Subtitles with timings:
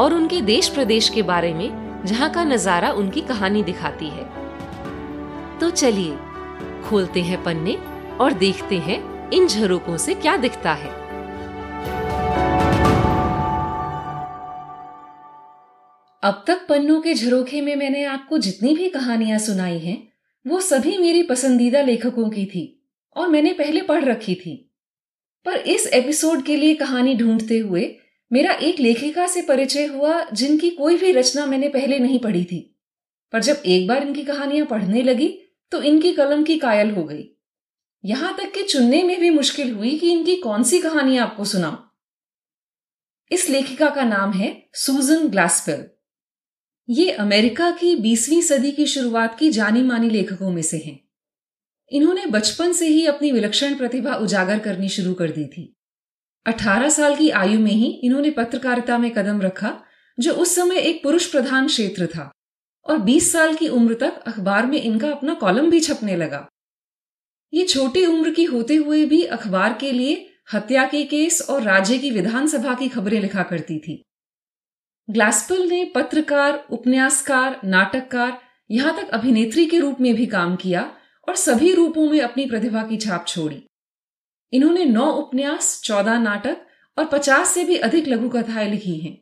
[0.00, 4.24] और उनके देश प्रदेश के बारे में जहाँ का नज़ारा उनकी कहानी दिखाती है।
[5.58, 6.16] तो चलिए,
[6.84, 7.76] खोलते हैं पन्ने
[8.20, 8.98] और देखते हैं
[9.30, 10.98] इन झरोकों से क्या दिखता है।
[16.22, 20.12] अब तक पन्नों के झरोखे में मैंने आपको जितनी भी कहानियाँ सुनाई हैं,
[20.46, 22.64] वो सभी मेरी पसंदीदा लेखकों की थी
[23.16, 24.54] और मैंने पहले पढ़ रखी थी।
[25.46, 27.82] पर इस एपिसोड के लिए कहानी ढूंढते हुए
[28.32, 32.76] मेरा एक लेखिका से परिचय हुआ, जिनकी कोई भी रचना मैंने पहले नहीं पढ़ी थी।
[33.32, 35.28] पर जब एक बार इनकी कहानियाँ पढ़ने लगी
[35.72, 37.24] तो इनकी कलम की कायल हो गई।
[38.04, 41.76] यहाँ तक कि चुनने में भी मुश्किल हुई कि इनकी कौन सी कहानियाँ आपको सुनाऊं।
[43.30, 45.84] इस लेखिका का नाम है सूजन ग्लासपेल
[46.88, 50.98] ये अमेरिका की बीसवीं सदी की शुरुआत की जानी मानी लेखकों में से हैं।
[51.92, 55.79] इन्होंने बचपन से ही अपनी विलक्षण प्रतिभा उजागर करनी शुरू कर दी थी।
[56.46, 59.82] 18 साल की आयु में ही इन्होंने पत्रकारिता में कदम रखा,
[60.20, 62.30] जो उस समय एक पुरुष प्रधान क्षेत्र था,
[62.86, 66.48] और 20 साल की उम्र तक अखबार में इनका अपना कॉलम भी छपने लगा।
[67.54, 71.98] ये छोटी उम्र की होते हुए भी अखबार के लिए हत्या के केस और राज्य
[71.98, 74.02] की विधानसभा की खबरें लिखा करती थी।
[75.10, 78.40] ग्लासपल ने पत्रकार, उपन्यासकार, नाटककार,
[78.70, 80.96] यहाँ तक अभिनेत्री के रूप में भी काम किया
[81.28, 83.62] और सभी रूपों में अपनी प्रतिभा की छाप छोड़ी।
[84.52, 86.56] इन्होंने नौ उपन्यास, चौदह नाटक
[86.98, 89.18] और पचास से भी अधिक लघु कथाएँ लिखी हैं।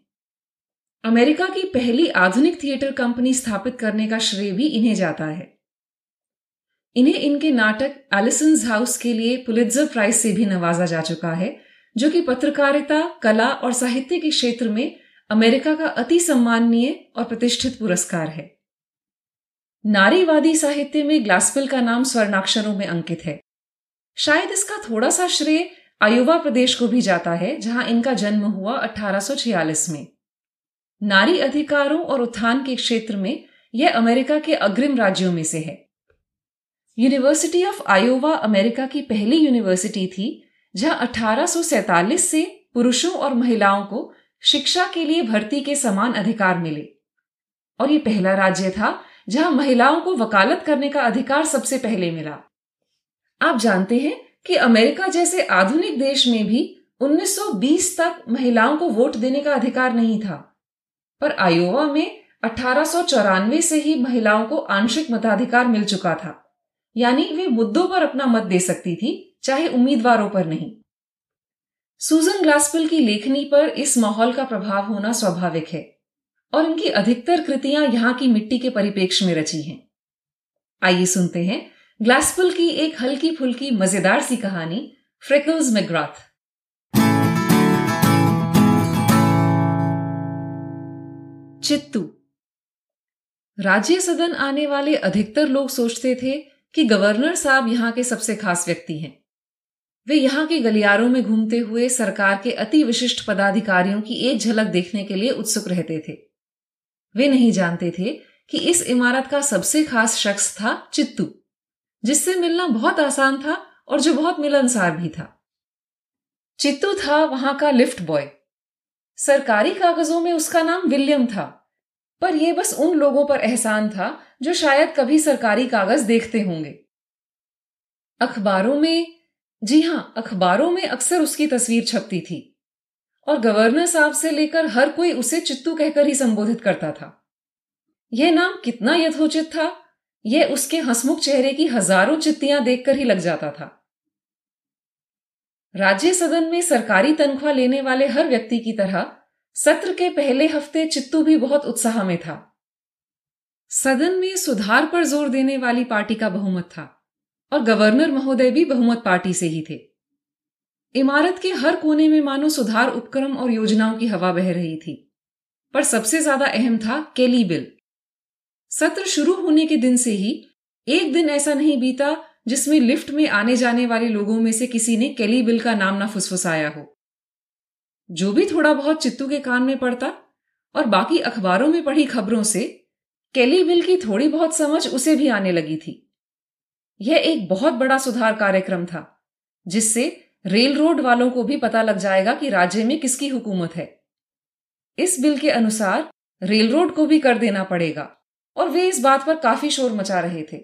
[1.05, 5.59] अमेरिका की पहली आधुनिक थिएटर कंपनी स्थापित करने का श्रेय भी इन्हें जाता है।
[6.97, 11.61] इन्हें इनके नाटक एलिसन हाउस के लिए पुलित्जर प्राइज से भी नवाजा जा चुका है,
[11.97, 15.01] जो कि पत्रकारिता, कला और साहित्य के क्षेत्र में
[15.31, 18.59] अमेरिका का अति सम्माननीय और प्रतिष्ठित पुरस्कार है।
[19.87, 23.41] नारीवादी साहित्य में ग्लासपिल का नाम स्वर्णाक्षरों में अंकित है।
[24.19, 25.71] शायद इसका थोड़ा सा श्रेय
[26.03, 30.07] आयोवा प्रदेश को भी जाता है, जहाँ इनका जन्म हुआ 1846 में।
[31.03, 35.89] नारी अधिकारों और उत्थान के क्षेत्र में यह अमेरिका के अग्रिम राज्यों में से है।
[36.99, 40.45] यूनिवर्सिटी ऑफ़ आयोवा अमेरिका की पहली यूनिवर्सिटी थी,
[40.77, 41.47] जहाँ अठारह
[42.17, 46.89] से पुरुषों और महिलाओं को शिक्षा के लिए भर्ती के समान अधिकार मिले।
[47.81, 52.39] और यह पहला राज्य था, जहाँ महिलाओं को वकालत करने का अधिकार सबसे पहले मिला।
[53.41, 59.17] आप जानते हैं कि अमेरिका जैसे आधुनिक देश में भी 1920 तक महिलाओं को वोट
[59.17, 60.57] देने का अधिकार नहीं था।
[61.21, 62.85] पर आयोवा में अठारह
[63.61, 66.55] से ही महिलाओं को आंशिक मताधिकार मिल चुका था।
[66.97, 70.73] यानी वे मुद्दों पर अपना मत दे सकती थी, चाहे उम्मीदवारों पर नहीं।
[71.99, 75.99] सूजन ग्लासपिल की लेखनी पर इस माहौल का प्रभाव होना स्वाभाविक है,
[76.55, 79.89] और इनकी अधिकतर कृतियाँ यहाँ की मिट्टी के परिपेक्ष में रची हैं।
[80.83, 84.81] आइए सुनते हैं ग्लासपुल की एक हल्की फुल्की मज़ेदार सी कहानी
[85.23, 86.21] फ्रिकल्स मैग्राथ
[91.63, 92.01] चित्तू।
[93.59, 96.37] राज्य सदन आने वाले अधिकतर लोग सोचते थे
[96.75, 99.13] कि गवर्नर साहब यहाँ के सबसे खास व्यक्ति हैं।
[100.07, 104.67] वे यहाँ के गलियारों में घूमते हुए सरकार के अति विशिष्ट पदाधिकारियों की एक झलक
[104.69, 106.17] देखने के लिए उत्सुक रहते थे।
[107.15, 108.13] वे नहीं जानते थे
[108.51, 111.31] कि इस इमारत का सबसे खास शख्स था चित्तू।
[112.05, 113.55] जिससे मिलना बहुत आसान था
[113.89, 115.35] और जो बहुत मिलनसार भी था।
[116.59, 118.31] चित्तू था वहाँ का लिफ्ट बॉय।
[119.19, 121.45] सरकारी कागजों में उसका नाम विलियम था,
[122.23, 126.79] पर यह बस उन लोगों पर एहसान था जो शायद कभी सरकारी कागज़ देखते होंगे।
[128.21, 129.21] अखबारों में,
[129.63, 132.61] जी हाँ, अखबारों में अक्सर उसकी तस्वीर छपती थी,
[133.29, 137.29] और गवर्नर साहब से लेकर हर कोई उसे चित्तू कहकर ही संबोधित करता था।
[138.13, 139.67] यह नाम कितना यथोचित था
[140.25, 143.75] यह उसके हसमुख चेहरे की हज़ारों चित्तियाँ देखकर ही लग जाता था।
[145.75, 149.11] राज्य सदन में सरकारी तनख्वाह लेने वाले हर व्यक्ति की तरह
[149.57, 152.45] सत्र के पहले हफ़्ते चित्तू भी बहुत उत्साह में था।
[153.71, 156.85] सदन में सुधार पर ज़ोर देने वाली पार्टी का बहुमत था
[157.53, 159.79] और गवर्नर महोदय भी बहुमत पार्टी से ही थे।
[160.95, 164.95] इमारत के हर कोने में मानो सुधार उपक्रम और योजनाओं की हवा बह रही थी,
[165.75, 167.67] पर सबसे ज़्यादा अहम था केली बिल।
[168.71, 170.47] सत्र शुरू होने के दिन से ही
[170.89, 174.97] एक दिन ऐसा नहीं बीता जिसमें लिफ्ट में आने जाने वाले लोगों में से किसी
[174.97, 176.99] ने केली बिल का नाम ना फुसफुसाया हो।
[178.11, 180.13] जो भी थोड़ा बहुत चित्तू के कान में पड़ता
[180.75, 182.85] और बाकी अखबारों में पढ़ी खबरों से
[183.35, 186.13] केली बिल की थोड़ी बहुत समझ उसे भी आने लगी थी।
[187.01, 189.25] यह एक बहुत बड़ा सुधार कार्यक्रम था,
[189.69, 194.03] जिससे रेल रोड वालों को भी पता लग जाएगा कि राज्य में किसकी हुकूमत है।
[194.99, 196.11] इस बिल के अनुसार
[196.43, 198.15] रेल रोड को भी कर देना पड़ेगा।
[198.59, 200.59] और वे इस बात पर काफ़ी शोर मचा रहे थे।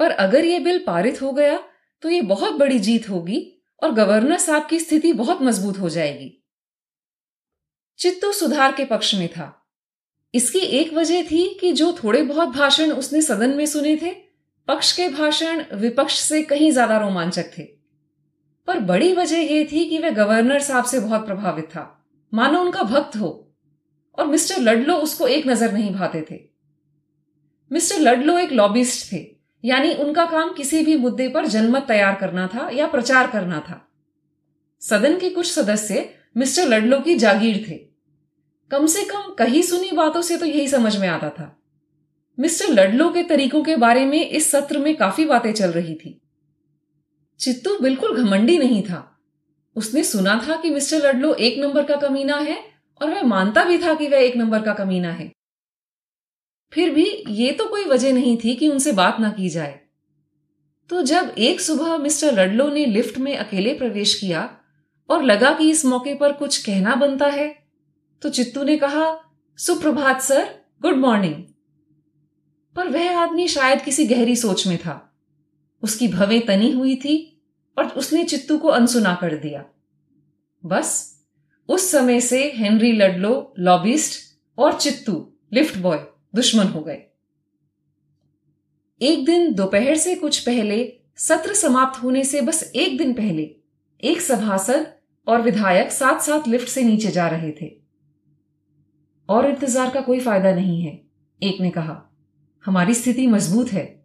[0.00, 1.58] पर अगर यह बिल पारित हो गया
[2.02, 3.40] तो यह बहुत बड़ी जीत होगी
[3.82, 6.34] और गवर्नर साहब की स्थिति बहुत मज़बूत हो जाएगी।
[7.98, 9.54] चित्तू सुधार के पक्ष में था।
[10.34, 14.12] इसकी एक वजह थी कि जो थोड़े बहुत भाषण उसने सदन में सुने थे,
[14.68, 17.62] पक्ष के भाषण विपक्ष से कहीं ज़्यादा रोमांचक थे।
[18.68, 21.84] पर बड़ी वजह यह थी कि वह गवर्नर साहब से बहुत प्रभावित था।
[22.32, 23.47] मानो उनका भक्त हो।
[24.18, 26.40] और मिस्टर लडलो उसको एक नज़र नहीं भाते थे।
[27.70, 29.26] मिस्टर लडलो एक लॉबिस्ट थे,
[29.64, 33.84] यानी उनका काम किसी भी मुद्दे पर जनमत तैयार करना था या प्रचार करना था।
[34.82, 37.76] सदन के कुछ सदस्य मिस्टर लडलो की जागीर थे।
[38.70, 41.54] कम से कम कही सुनी बातों से तो यही समझ में आता था।
[42.38, 46.20] मिस्टर लडलो के तरीकों के बारे में इस सत्र में काफ़ी बातें चल रही थी।
[47.40, 49.04] चित्तू बिल्कुल घमंडी नहीं था।
[49.76, 52.58] उसने सुना था कि मिस्टर लडलो एक नंबर का कमीना है
[53.00, 55.30] और वह मानता भी था कि वह एक नंबर का कमीना है।
[56.72, 59.80] फिर भी ये तो कोई वजह नहीं थी कि उनसे बात ना की जाए।
[60.90, 64.60] तो जब एक सुबह मिस्टर लडलो ने लिफ्ट में अकेले प्रवेश किया
[65.10, 67.48] और लगा कि इस मौके पर कुछ कहना बनता है
[68.22, 69.20] तो चित्तू ने कहा,
[69.58, 71.42] सुप्रभात सर, गुड मॉर्निंग।
[72.76, 75.04] पर वह आदमी शायद किसी गहरी सोच में था।
[75.82, 77.42] उसकी भवें तनी हुई थी
[77.78, 79.64] और उसने चित्तू को अनसुना कर दिया।
[80.64, 81.17] बस
[81.68, 85.98] उस समय से हेनरी लडलो, लॉबिस्ट और चित्तू, लिफ्ट बॉय,
[86.34, 87.02] दुश्मन हो गए।
[89.02, 93.56] एक दिन दोपहर से कुछ पहले, सत्र समाप्त होने से बस एक दिन पहले,
[94.04, 94.94] एक सभासद
[95.26, 97.70] और विधायक साथ साथ लिफ्ट से नीचे जा रहे थे।
[99.28, 101.02] और इंतज़ार का कोई फ़ायदा नहीं है,
[101.42, 102.14] एक ने कहा।
[102.64, 104.04] हमारी स्थिति मज़बूत है।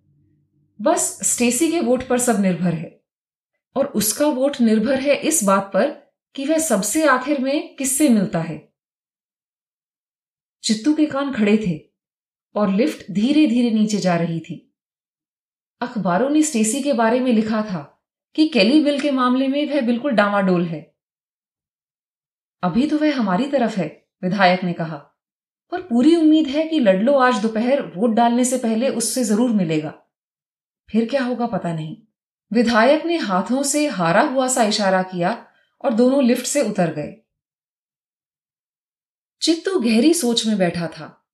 [0.81, 3.01] बस स्टेसी के वोट पर सब निर्भर है।
[3.75, 6.02] और उसका वोट निर्भर है इस बात पर
[6.35, 8.73] कि वह सबसे आखिर में किससे मिलता है?
[10.63, 11.79] चित्तू के कान खड़े थे
[12.55, 14.75] और लिफ्ट धीरे धीरे नीचे जा रही थी।
[15.81, 19.81] अखबारों ने स्टेसी के बारे में लिखा था कि केली बिल के मामले में वह
[19.81, 20.95] बिल्कुल डावाडोल है।
[22.63, 24.97] अभी तो वह हमारी तरफ़ है, विधायक ने कहा,
[25.71, 29.93] पर पूरी उम्मीद है कि लडलो आज दोपहर वोट डालने से पहले उससे ज़रूर मिलेगा।
[30.89, 31.97] फिर क्या होगा पता नहीं।
[32.51, 35.49] विधायक ने हाथों से हारा हुआ सा इशारा किया
[35.83, 37.25] और दोनों लिफ्ट से उतर गए।
[39.41, 41.29] चित्तू गहरी सोच में बैठा था।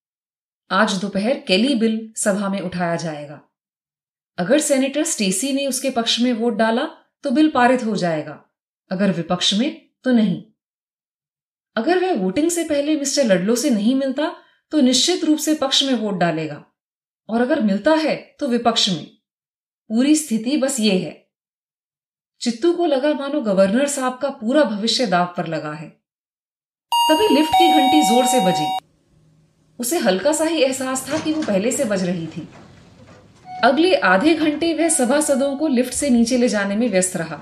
[0.71, 3.41] आज दोपहर केली बिल सभा में उठाया जाएगा।
[4.37, 6.85] अगर सेनेटर स्टेसी ने उसके पक्ष में वोट डाला
[7.23, 8.45] तो बिल पारित हो जाएगा।
[8.91, 10.43] अगर विपक्ष में तो नहीं।
[11.75, 14.35] अगर वह वोटिंग से पहले मिस्टर लडलो से नहीं मिलता
[14.71, 16.65] तो निश्चित रूप से पक्ष में वोट डालेगा।
[17.29, 19.05] और अगर मिलता है तो विपक्ष में।
[19.89, 21.28] पूरी स्थिति बस ये है।
[22.41, 25.87] चित्तू को लगा मानो गवर्नर साहब का पूरा भविष्य दाव पर लगा है।
[26.91, 28.67] तभी लिफ्ट की घंटी ज़ोर से बजी।
[29.79, 32.47] उसे हल्का सा ही एहसास था कि वो पहले से बज रही थी।
[33.63, 37.41] अगले आधे घंटे वह सभासदों को लिफ्ट से नीचे ले जाने में व्यस्त रहा।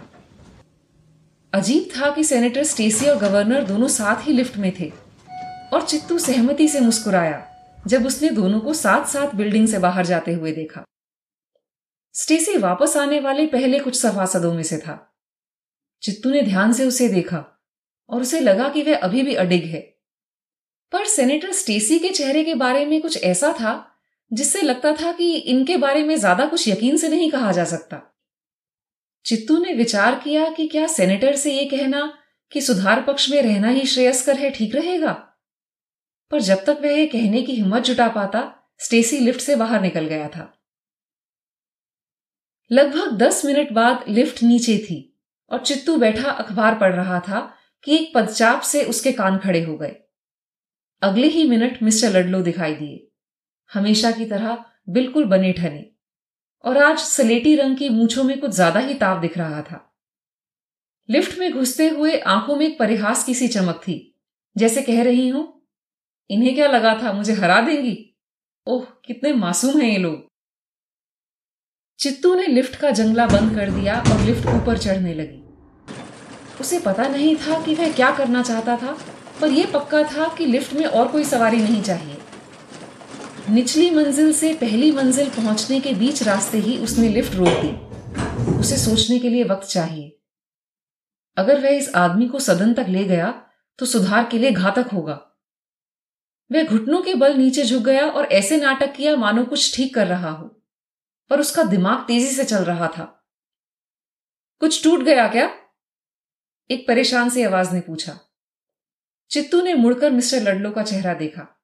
[1.53, 4.91] अजीब था कि सेनेटर स्टेसी और गवर्नर दोनों साथ ही लिफ्ट में थे
[5.73, 7.42] और चित्तू सहमति से मुस्कुराया,
[7.87, 10.83] जब उसने दोनों को साथ साथ बिल्डिंग से बाहर जाते हुए देखा।
[12.18, 15.18] स्टेसी वापस आने वाले पहले कुछ सभासदों में से था।
[16.02, 17.68] चित्तू ने ध्यान से उसे देखा
[18.09, 19.81] और उसे लगा कि वह अभी भी अडिग है।
[20.92, 24.00] पर सेनेटर स्टेसी के चेहरे के बारे में कुछ ऐसा था,
[24.33, 28.16] जिससे लगता था कि इनके बारे में ज़्यादा कुछ यकीन से नहीं कहा जा सकता।
[29.26, 32.18] चित्तू ने विचार किया कि क्या सेनेटर से यह कहना
[32.52, 35.12] कि सुधार पक्ष में रहना ही श्रेयस्कर है, ठीक रहेगा?
[36.31, 40.28] पर जब तक वह कहने की हिम्मत जुटा पाता, स्टेसी लिफ्ट से बाहर निकल गया
[40.28, 40.56] था।
[42.71, 45.19] लगभग दस मिनट बाद लिफ्ट नीचे थी
[45.52, 49.78] और चित्तू बैठा अखबार पढ़ रहा था कि एक पदचाप से उसके कान खड़े हो
[49.78, 49.95] गए।
[51.02, 53.12] अगले ही मिनट मिस्टर लडलो दिखाई दिए।
[53.71, 55.92] हमेशा की तरह बिल्कुल बने ठने।
[56.64, 59.95] और आज सलेटी रंग की मूछों में कुछ ज़्यादा ही ताव दिख रहा था।
[61.09, 64.16] लिफ्ट में घुसते हुए आँखों में एक परिहास की सी चमक थी।
[64.57, 65.62] जैसे कह रही हूँ,
[66.30, 68.16] इन्हें क्या लगा था मुझे हरा देंगी?
[68.68, 70.26] ओह, कितने मासूम हैं ये लोग।
[71.99, 75.44] चित्तू ने लिफ्ट का जंगला बंद कर दिया और लिफ्ट ऊपर चढ़ने लगी।
[76.59, 78.97] उसे पता नहीं था कि वह क्या करना चाहता था,
[79.42, 82.18] पर यह पक्का था कि लिफ्ट में और कोई सवारी नहीं चाहिए।
[83.49, 88.77] निचली मंजिल से पहली मंजिल पहुँचने के बीच रास्ते ही उसने लिफ्ट रोक दी। उसे
[88.77, 90.13] सोचने के लिए वक्त चाहिए।
[91.37, 93.33] अगर वह इस आदमी को सदन तक ले गया
[93.80, 95.19] तो सुधार के लिए घातक होगा।
[96.51, 100.07] वह घुटनों के बल नीचे झुक गया और ऐसे नाटक किया मानो कुछ ठीक कर
[100.07, 100.54] रहा हो।
[101.29, 103.27] पर उसका दिमाग तेज़ी से चल रहा था।
[104.59, 105.59] कुछ टूट गया क्या?
[106.71, 108.19] एक परेशान सी आवाज़ ने पूछा।
[109.31, 111.63] चित्तू ने मुड़कर मिस्टर लडलो का चेहरा देखा।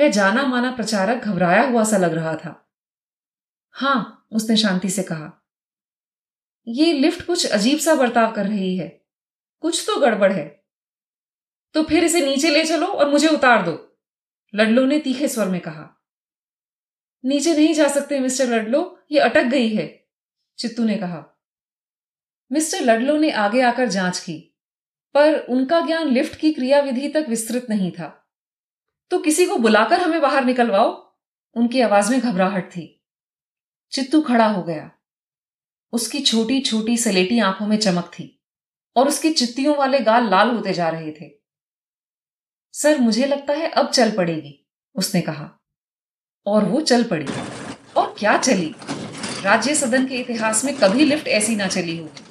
[0.00, 2.72] वह जाना माना प्रचारक घबराया हुआ सा लग रहा था।
[3.70, 5.46] हाँ, उसने शांति से कहा।
[6.68, 9.04] ये लिफ्ट कुछ अजीब सा बर्ताव कर रही है।
[9.60, 10.64] कुछ तो गड़बड़ है।
[11.74, 13.98] तो फिर इसे नीचे ले चलो और मुझे उतार दो।
[14.54, 15.95] लडलो ने तीखे स्वर में कहा।
[17.24, 20.08] नीचे नहीं जा सकते, मिस्टर लडलो। ये अटक गई है,
[20.58, 21.42] चित्तू ने कहा।
[22.52, 24.58] मिस्टर लडलो ने आगे आकर जाँच की,
[25.14, 28.30] पर उनका ज्ञान लिफ्ट की क्रियाविधि तक विस्तृत नहीं था।
[29.10, 31.16] तो किसी को बुलाकर हमें बाहर निकलवाओ?
[31.54, 33.06] उनकी आवाज़ में घबराहट थी।
[33.92, 34.90] चित्तू खड़ा हो गया।
[35.92, 38.44] उसकी छोटी छोटी, सलेटी आँखों में चमक थी,
[38.96, 41.30] और उसकी चित्तियों वाले गाल लाल होते जा रहे थे।
[42.72, 45.65] सर, मुझे लगता है अब चल पड़ेगी, उसने कहा।
[46.46, 47.26] और वो चल पड़ी।
[47.96, 48.74] और क्या चली?
[49.42, 52.22] राज्य सदन के इतिहास में कभी लिफ्ट ऐसी ना चली होगी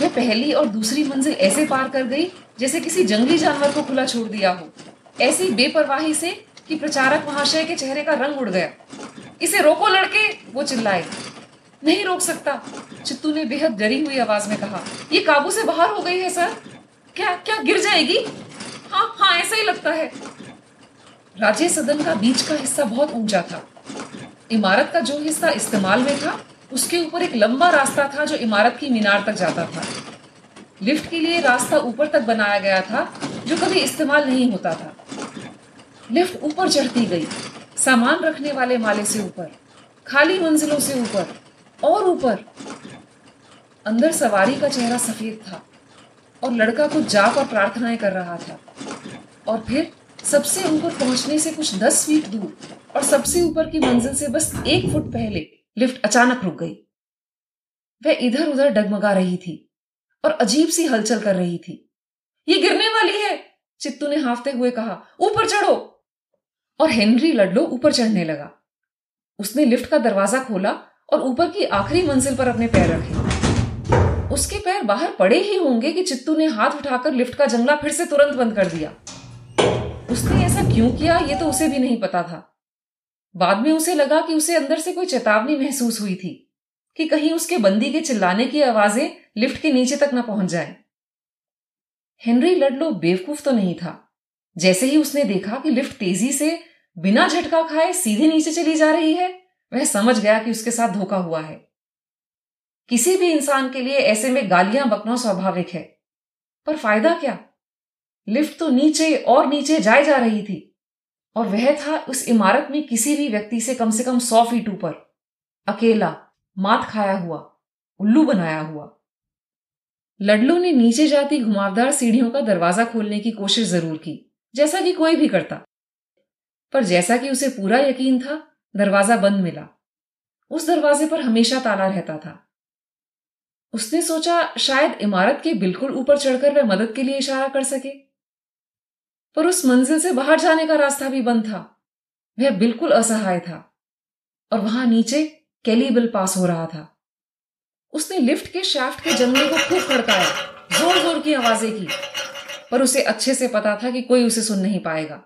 [0.00, 4.04] वह पहली और दूसरी मंजिल ऐसे पार कर गई, जैसे किसी जंगली जानवर को खुला
[4.06, 4.68] छोड़ दिया हो।
[5.20, 8.70] ऐसी बेपरवाही से कि प्रचारक महाशय के चेहरे का रंग उड़ गया।
[9.42, 11.04] इसे रोको लड़के, वो चिल्लाए।
[11.84, 12.60] नहीं रोक सकता।
[13.06, 14.80] चित्तू ने बेहद डरी हुई आवाज़ में कहा,
[15.12, 16.54] ये काबू से बाहर हो गई है, सर।
[17.16, 18.18] क्या क्या गिर जाएगी?
[18.90, 20.12] हाँ हाँ ऐसा ही लगता है।
[21.40, 23.68] राज्य सदन का बीच का हिस्सा बहुत ऊँचा था।
[24.50, 26.40] इमारत का जो हिस्सा इस्तेमाल में था,
[26.72, 29.82] उसके ऊपर एक लंबा रास्ता था जो इमारत की मीनार तक जाता था।
[30.82, 33.12] लिफ्ट के लिए रास्ता ऊपर तक बनाया गया था,
[33.46, 34.96] जो कभी इस्तेमाल नहीं होता था।
[36.10, 37.26] लिफ्ट ऊपर चढ़ती गई,
[37.76, 39.50] सामान रखने वाले माले से ऊपर,
[40.06, 41.34] खाली मंजिलों से ऊपर,
[41.84, 42.44] और ऊपर।
[43.86, 45.62] अंदर सवारी का चेहरा सफ़ेद था,
[46.42, 48.58] और लड़का कुछ जाप और प्रार्थनाएँ कर रहा था।
[49.48, 49.92] और फिर
[50.30, 52.56] सबसे ऊपर पहुँचने से कुछ दस फीट दूर
[52.96, 55.40] और सबसे ऊपर की मंजिल से बस एक फुट पहले
[55.76, 56.74] लिफ्ट अचानक रुक गई।
[58.02, 59.54] वह इधर उधर डगमगा रही थी
[60.24, 61.90] और अजीब सी हलचल कर रही थी।
[62.48, 63.38] ये गिरने वाली है!
[63.80, 65.74] चित्तू ने हाफते हुए कहा। ऊपर चढ़ो!
[66.80, 68.50] और हेनरी लडलो ऊपर चढ़ने लगा।
[69.38, 70.72] उसने लिफ्ट का दरवाज़ा खोला
[71.12, 75.92] और ऊपर की आखिरी मंजिल पर अपने पैर रखे। उसके पैर बाहर पड़े ही होंगे
[75.92, 78.92] कि चित्तू ने हाथ उठाकर लिफ्ट का जंगला फिर से तुरंत बंद कर दिया।
[80.10, 81.18] उसने ऐसा क्यों किया?
[81.18, 82.56] ये तो उसे भी नहीं पता था।
[83.36, 86.52] बाद में उसे लगा कि उसे अंदर से कोई चेतावनी महसूस हुई थी,
[86.96, 90.76] कि कहीं उसके बंदी के चिल्लाने की आवाज़ें लिफ्ट के नीचे तक न पहुँच जाए।
[92.26, 94.14] हेनरी लडलो बेवकूफ़ तो नहीं था।
[94.56, 96.64] जैसे ही उसने देखा कि लिफ्ट तेज़ी से
[96.98, 99.28] बिना झटका खाए सीधे नीचे चली जा रही है,
[99.72, 101.68] वह समझ गया कि उसके साथ धोखा हुआ है।
[102.88, 105.82] किसी भी इंसान के लिए ऐसे में गालियाँ बकना स्वाभाविक है।
[106.66, 107.38] पर फ़ायदा क्या?
[108.28, 110.64] लिफ्ट तो नीचे और नीचे जाए जा रही थी।
[111.36, 114.68] और वह था उस इमारत में किसी भी व्यक्ति से कम से कम सौ फीट
[114.68, 114.94] ऊपर।
[115.66, 116.16] अकेला,
[116.56, 117.38] मात खाया हुआ,
[118.00, 118.88] उल्लू बनाया हुआ।
[120.20, 124.92] लडलो ने नीचे जाती घुमावदार सीढ़ियों का दरवाज़ा खोलने की कोशिश ज़रूर की, जैसा कि
[124.92, 125.60] कोई भी करता।
[126.72, 128.42] पर जैसा कि उसे पूरा यकीन था,
[128.74, 129.66] दरवाज़ा बंद मिला।
[130.50, 132.38] उस दरवाजे पर हमेशा ताला रहता था।
[133.74, 138.07] उसने सोचा, शायद इमारत के बिल्कुल ऊपर चढ़कर वह मदद के लिए इशारा कर सके।
[139.36, 141.58] पर उस मंजिल से बाहर जाने का रास्ता भी बंद था।
[142.38, 143.64] वह बिल्कुल असहाय था
[144.52, 145.24] और वहाँ नीचे
[145.64, 146.86] कैली बिल पास हो रहा था।
[147.92, 150.28] उसने लिफ्ट के शाफ्ट के जंगले को खूब खड़काया
[150.72, 151.86] ज़ोर ज़ोर की आवाज़ें की,
[152.70, 155.22] पर उसे अच्छे से पता था कि कोई उसे सुन नहीं पाएगा।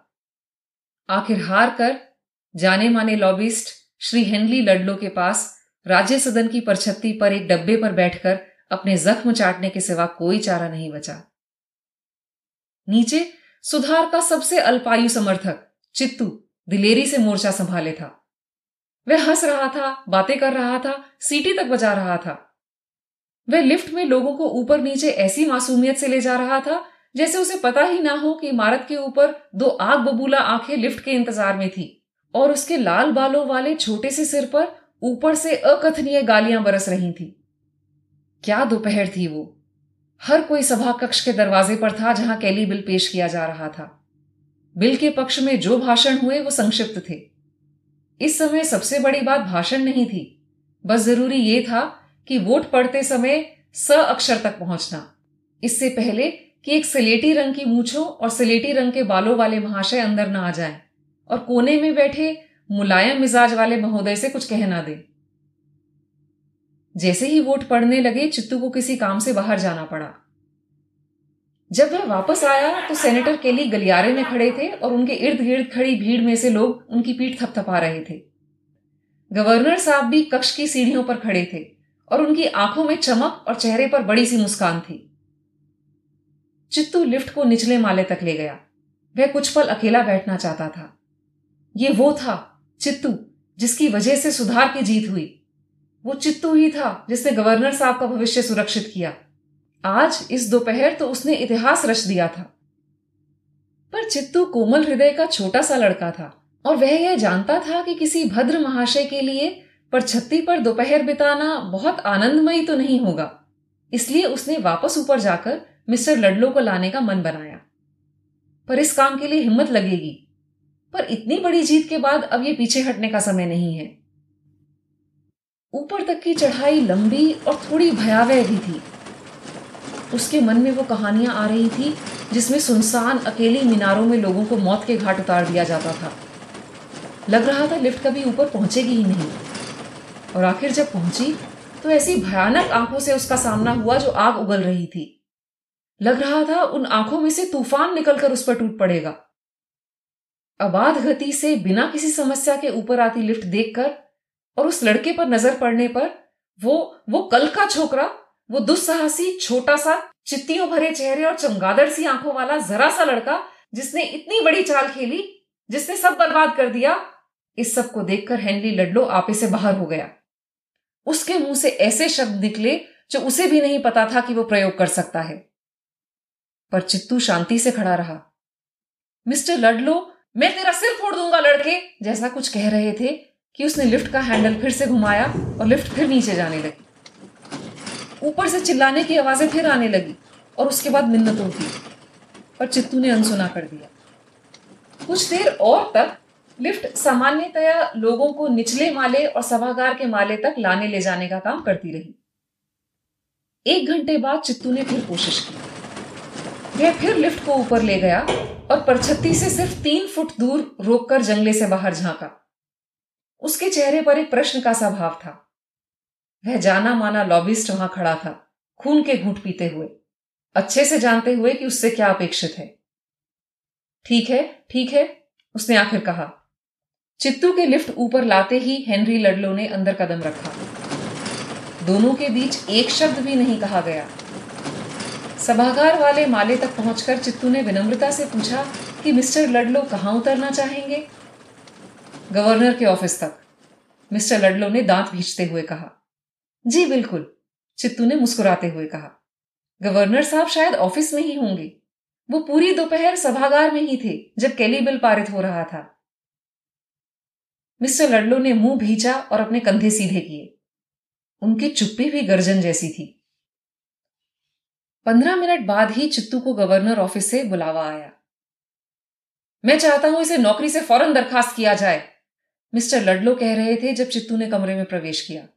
[1.08, 1.98] आखिर हार कर
[2.54, 5.50] जाने माने लॉबिस्ट श्री हेनली लडलो के पास
[5.86, 8.38] राज्य सदन की परछत्ती पर एक डब्बे पर बैठकर
[8.70, 11.22] अपने जख्म चाटने के सिवा कोई चारा नहीं बचा।
[12.88, 13.20] नीचे
[13.64, 16.24] सुधार का सबसे अल्पायु समर्थक, चित्तू,
[16.68, 18.24] दिलेरी से मोर्चा संभाले था।
[19.08, 22.58] वह हंस रहा था, बातें कर रहा था, सीटी तक बजा रहा था।
[23.48, 26.84] वह लिफ्ट में लोगों को ऊपर नीचे ऐसी मासूमियत से ले जा रहा था,
[27.16, 31.04] जैसे उसे पता ही ना हो कि इमारत के ऊपर दो आग बबूला आँखें लिफ्ट
[31.04, 32.04] के इंतज़ार में थी,
[32.34, 34.68] और उसके लाल बालों वाले छोटे से सिर पर
[35.02, 37.44] ऊपर से अकथनीय गालियाँ बरस रही थी।
[38.44, 39.61] क्या दोपहर थी वो?
[40.22, 43.68] हर कोई सभा कक्ष के दरवाजे पर था जहाँ कैली बिल पेश किया जा रहा
[43.68, 43.88] था।
[44.76, 47.20] बिल के पक्ष में जो भाषण हुए वो संक्षिप्त थे।
[48.20, 50.42] इस समय सबसे बड़ी बात भाषण नहीं थी।
[50.84, 51.80] बस ज़रूरी ये था
[52.28, 55.06] कि वोट पढ़ते समय स अक्षर तक पहुँचना।
[55.62, 59.98] इससे पहले कि एक सलेटी रंग की मूछों और सलेटी रंग के बालों वाले महाशय
[59.98, 60.80] अंदर न आ जाएँ
[61.30, 62.36] और कोने में बैठे
[62.70, 65.04] मुलायम मिजाज वाले महोदय से कुछ कहना दे।
[66.96, 70.10] जैसे ही वोट पड़ने लगे, चित्तू को किसी काम से बाहर जाना पड़ा।
[71.72, 75.72] जब वह वापस आया तो सेनेटर केली गलियारे में खड़े थे और उनके इर्द गिर्द
[75.72, 78.22] खड़ी भीड़ में से लोग उनकी पीठ थपथपा रहे थे।
[79.32, 81.72] गवर्नर साहब भी कक्ष की सीढ़ियों पर खड़े थे
[82.08, 85.16] और उनकी आँखों में चमक और चेहरे पर बड़ी सी मुस्कान थी।
[86.72, 88.60] चित्तू लिफ्ट को निचले माले तक ले गया।
[89.16, 90.98] वह कुछ पल अकेला बैठना चाहता था।
[91.76, 93.18] ये वो था, चित्तू,
[93.58, 95.41] जिसकी वजह से सुधार की जीत हुई।
[96.04, 99.14] वो चित्तू ही था जिसने गवर्नर साहब का भविष्य सुरक्षित किया।
[99.84, 102.42] आज इस दोपहर तो उसने इतिहास रच दिया था।
[103.92, 107.94] पर चित्तू कोमल हृदय का छोटा सा लड़का था और वह यह जानता था कि
[107.94, 113.44] किसी भद्र महाशय के लिए पर छत्ती पर दोपहर बिताना बहुत आनंदमयी तो नहीं होगा।
[113.92, 117.60] इसलिए उसने वापस ऊपर जाकर मिस्टर लडलो को लाने का मन बनाया।
[118.68, 120.28] पर इस काम के लिए हिम्मत लगेगी।
[120.92, 124.01] पर इतनी बड़ी जीत के बाद अब ये पीछे हटने का समय नहीं है।
[125.74, 128.82] ऊपर तक की चढ़ाई लंबी और थोड़ी भयावह भी थी।
[130.14, 131.94] उसके मन में वो कहानियाँ आ रही थी,
[132.32, 136.12] जिसमें सुनसान अकेली मीनारों में लोगों को मौत के घाट उतार दिया जाता था।
[137.30, 139.30] लग रहा था लिफ्ट कभी ऊपर पहुंचेगी ही नहीं।
[140.36, 141.34] और आखिर जब पहुँची
[141.82, 145.24] तो ऐसी भयानक आँखों से उसका सामना हुआ जो आग उगल रही थी।
[146.00, 149.16] लग रहा था उन आँखों में से तूफ़ान निकलकर उस पर टूट पड़ेगा।
[150.60, 153.90] अबाध गति से बिना किसी समस्या के ऊपर आती लिफ्ट देखकर
[154.58, 156.10] और उस लड़के पर नज़र पड़ने पर
[156.60, 158.04] वो वो कल का छोकरा,
[158.50, 163.42] वो दुस्साहसी छोटा सा चित्तियों भरे चेहरे और चमगादड़ सी आँखों वाला जरा सा लड़का
[163.74, 167.12] जिसने इतनी बड़ी चाल खेली, जिसने सब बर्बाद कर दिया,
[167.58, 170.10] इस सबको देखकर हेनरी लडलो आपे से बाहर हो गया।
[171.06, 174.78] उसके मुँह से ऐसे शब्द निकले जो उसे भी नहीं पता था कि वो प्रयोग
[174.78, 175.36] कर सकता है।
[176.72, 178.32] पर चित्तू शांति से खड़ा रहा।
[179.28, 183.84] मिस्टर लडलो, मैं तेरा सिर फोड़ दूँगा, लड़के, जैसा कुछ कह रहे थे कि उसने
[183.84, 185.24] लिफ्ट का हैंडल फिर से घुमाया
[185.60, 190.14] और लिफ्ट फिर नीचे जाने लगी। ऊपर से चिल्लाने की आवाज़ें फिर आने लगी
[190.58, 191.66] और उसके बाद मिन्नतों की
[192.58, 193.88] पर चित्तू ने अनसुना कर दिया।
[195.06, 196.16] कुछ देर और तक
[196.58, 201.38] लिफ्ट सामान्यतया लोगों को निचले माले और सभागार के माले तक लाने ले जाने का
[201.38, 202.14] काम करती रही।
[203.66, 208.20] एक घंटे बाद चित्तू ने फिर कोशिश की। वह फिर लिफ्ट को ऊपर ले गया
[208.70, 212.38] और परछत्ती से सिर्फ़ तीन फुट दूर रोककर जंगले से बाहर झांका।
[213.42, 215.38] उसके चेहरे पर एक प्रश्न का सा भाव था।
[216.44, 218.30] वह जाना माना लॉबिस्ट वहाँ खड़ा था,
[218.80, 219.88] खून के घूट पीते हुए।
[220.56, 222.66] अच्छे से जानते हुए कि उससे क्या अपेक्षित है।
[224.06, 225.06] ठीक है ठीक है,
[225.54, 226.30] उसने आखिर कहा।
[227.20, 230.52] चित्तू के लिफ्ट ऊपर लाते ही हेनरी लडलो ने अंदर कदम रखा।
[231.86, 234.08] दोनों के बीच एक शब्द भी नहीं कहा गया।
[235.38, 238.64] सभागार वाले माले तक पहुंचकर चित्तू ने विनम्रता से पूछा
[239.04, 241.06] कि मिस्टर लडलो कहाँ उतरना चाहेंगे?
[242.32, 243.38] गवर्नर के ऑफ़िस तक।
[244.12, 246.08] मिस्टर लडलो ने दांत भींचते हुए कहा।
[246.66, 247.36] जी, बिल्कुल।
[247.78, 249.28] चित्तू ने मुस्कुराते हुए कहा।
[249.82, 251.76] गवर्नर साहब शायद ऑफ़िस में ही होंगे।
[252.30, 256.04] वो पूरी दोपहर सभागार में ही थे, जब कैली बिल पारित हो रहा था।
[257.82, 260.58] मिस्टर लडलो ने मुँह भींचा और अपने कंधे सीधे किए।
[261.42, 263.24] उनकी चुप्पी भी गर्जन जैसी थी।
[265.06, 268.12] पंद्रह मिनट बाद ही चित्तू को गवर्नर ऑफ़िस से बुलावा आया।
[269.64, 272.11] मैं चाहता हूँ इसे नौकरी से फ़ौरन दरखास्त किया जाए।
[272.74, 275.48] मिस्टर लडलो कह रहे थे जब चित्तू ने कमरे में प्रवेश किया।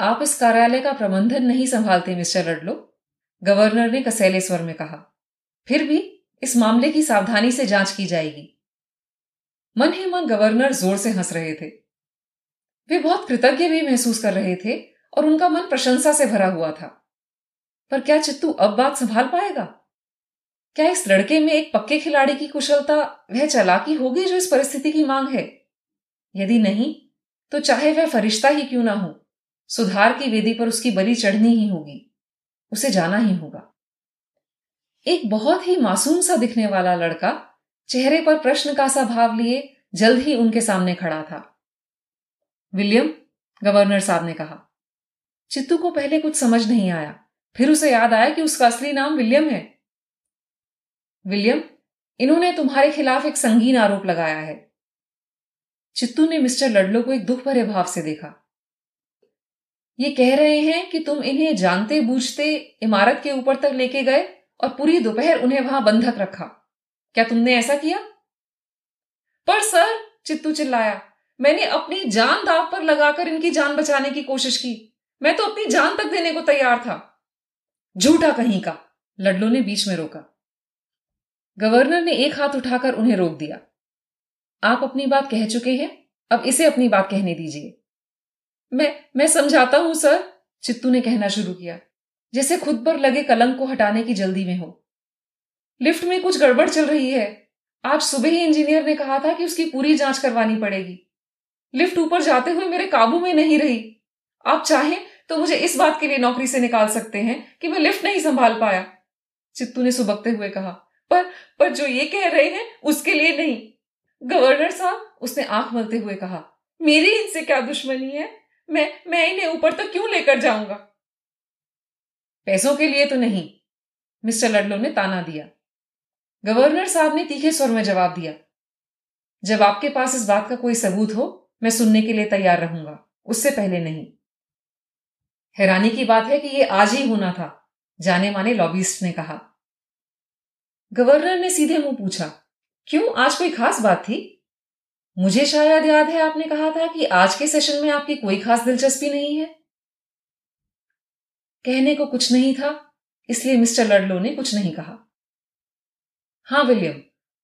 [0.00, 2.98] आप इस कार्यालय का प्रबंधन नहीं संभालते, मिस्टर लडलो?
[3.44, 5.18] गवर्नर ने कसैले स्वर में कहा।
[5.68, 8.62] फिर भी इस मामले की सावधानी से जाँच की जाएगी।
[9.78, 11.68] मन ही मन गवर्नर ज़ोर से हंस रहे थे।
[12.90, 14.82] वे बहुत कृतज्ञ भी महसूस कर रहे थे
[15.16, 17.08] और उनका मन प्रशंसा से भरा हुआ था।
[17.90, 19.64] पर क्या चित्तू अब बात संभाल पाएगा?
[20.74, 24.92] क्या इस लड़के में एक पक्के खिलाड़ी की कुशलता, वह चलाकी होगी जो इस परिस्थिति
[24.92, 25.57] की मांग है?
[26.34, 26.94] यदि नहीं
[27.52, 29.26] तो चाहे वह फरिश्ता ही क्यों ना हो,
[29.70, 32.14] सुधार की वेदी पर उसकी बलि चढ़नी ही होगी,
[32.72, 33.62] उसे जाना ही होगा।
[35.06, 37.32] एक बहुत ही मासूम सा दिखने वाला लड़का
[37.88, 41.60] चेहरे पर प्रश्न का सा भाव लिए जल्द ही उनके सामने खड़ा था।
[42.74, 43.12] विलियम,
[43.64, 44.60] गवर्नर साहब ने कहा,
[45.50, 47.18] चित्तू को पहले कुछ समझ नहीं आया,
[47.56, 49.78] फिर उसे याद आया कि उसका असली नाम विलियम है।
[51.26, 51.62] विलियम,
[52.20, 54.67] इन्होंने तुम्हारे खिलाफ एक संगीन आरोप लगाया है।
[55.98, 58.50] चित्तू ने मिस्टर लडलो को एक दुख भरे भाव से देखा।
[60.00, 64.22] ये कह रहे हैं कि तुम इन्हें जानते बूझते इमारत के ऊपर तक लेके गए
[64.60, 66.44] और पूरी दोपहर उन्हें वहाँ बंधक रखा।
[67.14, 67.98] क्या तुमने ऐसा किया?
[69.46, 74.56] पर सर, चित्तू चिल्लाया, मैंने अपनी जान दाव पर लगाकर इनकी जान बचाने की कोशिश
[74.56, 77.24] की। मैं तो अपनी जान तक देने को तैयार था।
[77.98, 78.78] झूठा कहीं का
[79.20, 80.38] लड्डू ने बीच में रोका।
[81.58, 83.60] गवर्नर ने एक हाथ उठाकर उन्हें रोक दिया।
[84.62, 85.90] आप अपनी बात कह चुके हैं,
[86.30, 87.74] अब इसे अपनी बात कहने दीजिए।
[88.72, 90.24] मैं मैं समझाता हूँ, सर,
[90.62, 91.78] चित्तू ने कहना शुरू किया,
[92.34, 94.74] जैसे खुद पर लगे कलंक को हटाने की जल्दी में हो।
[95.80, 97.26] लिफ्ट में कुछ गड़बड़ चल रही है।
[97.84, 100.98] आज सुबह ही इंजीनियर ने कहा था कि उसकी पूरी जाँच करवानी पड़ेगी।
[101.74, 103.94] लिफ्ट ऊपर जाते हुए मेरे काबू में नहीं रही।
[104.44, 107.78] आप चाहें तो मुझे इस बात के लिए नौकरी से निकाल सकते हैं कि मैं
[107.78, 108.86] लिफ्ट नहीं संभाल पाया।
[109.56, 110.70] चित्तू ने सुबकते हुए कहा,
[111.10, 111.24] पर
[111.60, 113.56] पर जो ये कह रहे हैं, उसके लिए नहीं।
[114.22, 116.44] गवर्नर साहब, उसने आँख मलते हुए कहा,
[116.80, 118.30] मेरी इनसे क्या दुश्मनी है?
[118.68, 120.74] मैं मैं इन्हें ऊपर तक क्यों लेकर जाऊँगा?
[122.46, 123.50] पैसों के लिए तो नहीं,
[124.24, 125.48] मिस्टर लडलो ने ताना दिया।
[126.44, 128.32] गवर्नर साहब ने तीखे स्वर में जवाब दिया,
[129.42, 132.98] जब आपके पास इस बात का कोई सबूत हो, मैं सुनने के लिए तैयार रहूँगा,
[133.26, 134.06] उससे पहले नहीं।
[135.56, 137.48] हैरानी की बात है कि यह आज ही होना था
[138.00, 139.40] जाने माने लॉबिस्ट ने कहा।
[140.92, 142.32] गवर्नर ने सीधे मुँह पूछा
[142.88, 143.14] क्यों?
[143.14, 144.44] आज कोई खास बात थी?
[145.16, 148.64] मुझे शायद याद है आपने कहा था कि आज के सेशन में आपकी कोई खास
[148.64, 149.46] दिलचस्पी नहीं है।
[151.64, 152.94] कहने को कुछ नहीं था,
[153.28, 154.96] इसलिए मिस्टर लडलो ने कुछ नहीं कहा।
[156.42, 157.02] हाँ, विलियम,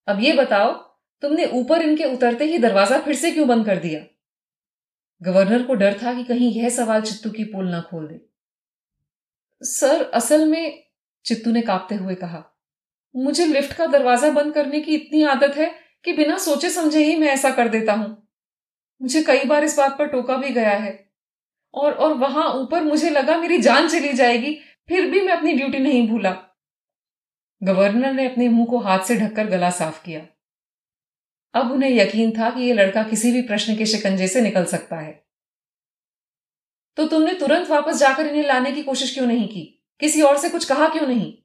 [0.08, 0.72] अब ये बताओ,
[1.22, 4.00] तुमने ऊपर इनके उतरते ही दरवाज़ा फिर से क्यों बंद कर दिया?
[5.22, 8.20] गवर्नर को डर था कि कहीं यह सवाल चित्तू की पोल ना खोल दे।
[9.62, 10.84] सर, असल में
[11.24, 12.53] चित्तू ने कांपते हुए कहा
[13.16, 15.74] मुझे लिफ्ट का दरवाज़ा बंद करने की इतनी आदत है
[16.04, 18.28] कि बिना सोचे समझे ही मैं ऐसा कर देता हूँ।
[19.02, 21.12] मुझे कई बार इस बात पर टोका भी गया है।
[21.74, 25.78] और और वहाँ ऊपर मुझे लगा मेरी जान चली जाएगी, फिर भी मैं अपनी ड्यूटी
[25.78, 26.36] नहीं भूला।
[27.62, 30.26] गवर्नर ने अपने मुँह को हाथ से ढककर गला साफ़ किया।
[31.54, 34.96] अब उन्हें यकीन था कि यह लड़का किसी भी प्रश्न के शिकंजे से निकल सकता
[34.96, 35.24] है।
[36.96, 39.84] तो तुमने तुरंत वापस जाकर इन्हें लाने की कोशिश क्यों नहीं की?
[40.00, 41.43] किसी और से कुछ कहा क्यों नहीं?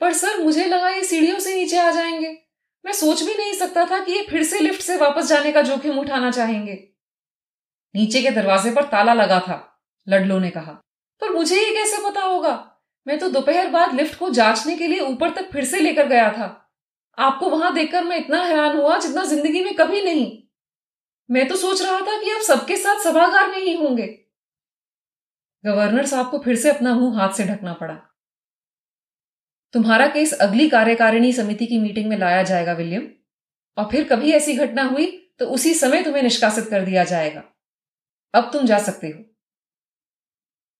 [0.00, 2.46] पर सर, मुझे लगा ये सीढ़ियों से नीचे आ जाएँगे।
[2.84, 5.62] मैं सोच भी नहीं सकता था कि ये फिर से लिफ्ट से वापस जाने का
[5.62, 6.88] जोखिम उठाना चाहेंगे।
[7.96, 10.72] नीचे के दरवाजे पर ताला लगा था, लडलो ने कहा।
[11.20, 12.80] पर मुझे ये कैसे पता होगा?
[13.06, 16.32] मैं तो दोपहर बाद लिफ्ट को जांचने के लिए ऊपर तक फिर से लेकर गया
[16.32, 16.72] था।
[17.18, 20.42] आपको वहाँ देखकर मैं इतना हैरान हुआ जितना ज़िंदगी में कभी नहीं।
[21.30, 24.06] मैं तो सोच रहा था कि आप सबके साथ सभागार में ही होंगे।
[25.64, 28.09] गवर्नर साहब को फिर से अपना मुँह हाथ से ढकना पड़ा।
[29.72, 33.08] तुम्हारा केस अगली कार्यकारिणी समिति की मीटिंग में लाया जाएगा, विलियम।
[33.78, 35.06] और फिर कभी ऐसी घटना हुई
[35.38, 37.42] तो उसी समय तुम्हें निष्कासित कर दिया जाएगा।
[38.34, 39.24] अब तुम जा सकते हो।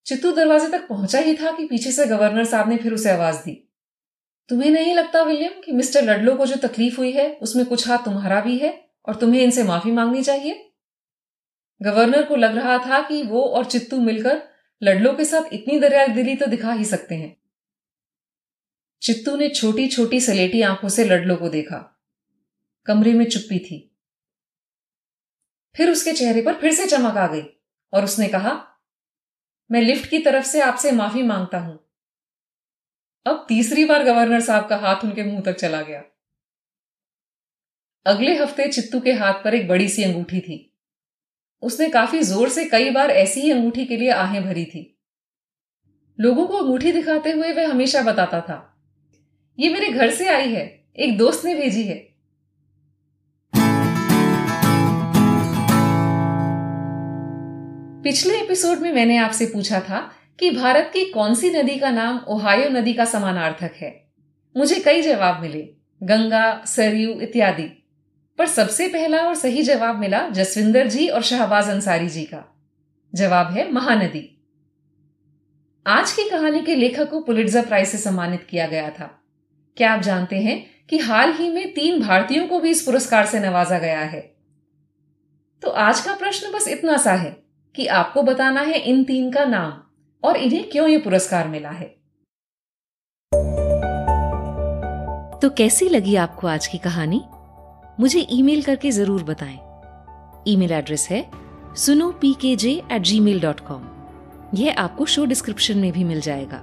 [0.07, 3.37] चित्तू दरवाजे तक पहुँचा ही था कि पीछे से गवर्नर साहब ने फिर उसे आवाज़
[3.37, 3.75] दी।
[4.49, 7.99] तुम्हें नहीं लगता, विलियम, कि मिस्टर लडलो को जो तकलीफ़ हुई है, उसमें कुछ हाथ
[7.99, 10.73] तुम्हारा भी है और तुम्हें इनसे माफ़ी मांगनी चाहिए?
[11.83, 14.43] गवर्नर को लग रहा था कि वो और चित्तू मिलकर
[14.83, 17.40] लडलो के साथ इतनी दरिया दिली तो दिखा ही सकते हैं।
[19.03, 22.01] चित्तू ने छोटी छोटी सलेटी आँखों से लडलो को देखा।
[22.87, 23.97] कमरे में चुप्पी थी।
[25.77, 27.43] फिर उसके चेहरे पर फिर से चमक आ गई
[27.93, 28.79] और उसने कहा,
[29.71, 31.87] मैं लिफ्ट की तरफ़ से आपसे माफ़ी माँगता हूँ।
[33.27, 36.05] अब तीसरी बार गवर्नर साहब का हाथ उनके मुँह तक चला गया।
[38.07, 40.75] अगले हफ़्ते चित्तू के हाथ पर एक बड़ी सी अंगूठी थी।
[41.63, 45.01] उसने काफ़ी ज़ोर से कई बार ऐसी ही अंगूठी के लिए आहें भरी थी।
[46.21, 48.70] लोगों को अंगूठी दिखाते हुए वह हमेशा बताता था।
[49.61, 52.15] ये मेरे घर से आई है। एक दोस्त ने भेजी है।
[58.03, 62.21] पिछले एपिसोड में मैंने आपसे पूछा था कि भारत की कौन सी नदी का नाम
[62.29, 64.11] ओहायो नदी का समानार्थक है।
[64.57, 65.69] मुझे कई जवाब मिले,
[66.03, 67.87] गंगा, सरयू इत्यादि।
[68.39, 72.59] पर सबसे पहला और सही जवाब मिला जसविंदर जी और शहबाज अंसारी जी का।
[73.15, 74.45] जवाब है महानदी।
[75.87, 79.17] आज की कहानी के लेखक को पुलिट्जर प्राइज से सम्मानित किया गया था।
[79.77, 83.41] क्या आप जानते हैं कि हाल ही में तीन भारतीयों को भी इस पुरस्कार से
[83.41, 84.21] नवाजा गया है?
[85.63, 87.31] तो आज का प्रश्न बस इतना सा है
[87.75, 89.73] कि आपको बताना है इन तीन का नाम
[90.23, 91.87] और इन्हें क्यों ये पुरस्कार मिला है।
[95.43, 97.23] तो कैसी लगी आपको आज की कहानी?
[98.01, 99.59] मुझे ईमेल करके ज़रूर बताएँ।
[100.49, 101.25] ईमेल एड्रेस है
[101.77, 103.89] सुनो P K J at Gmail dot com
[104.55, 106.63] यह आपको शो डिस्क्रिप्शन में भी मिल जाएगा।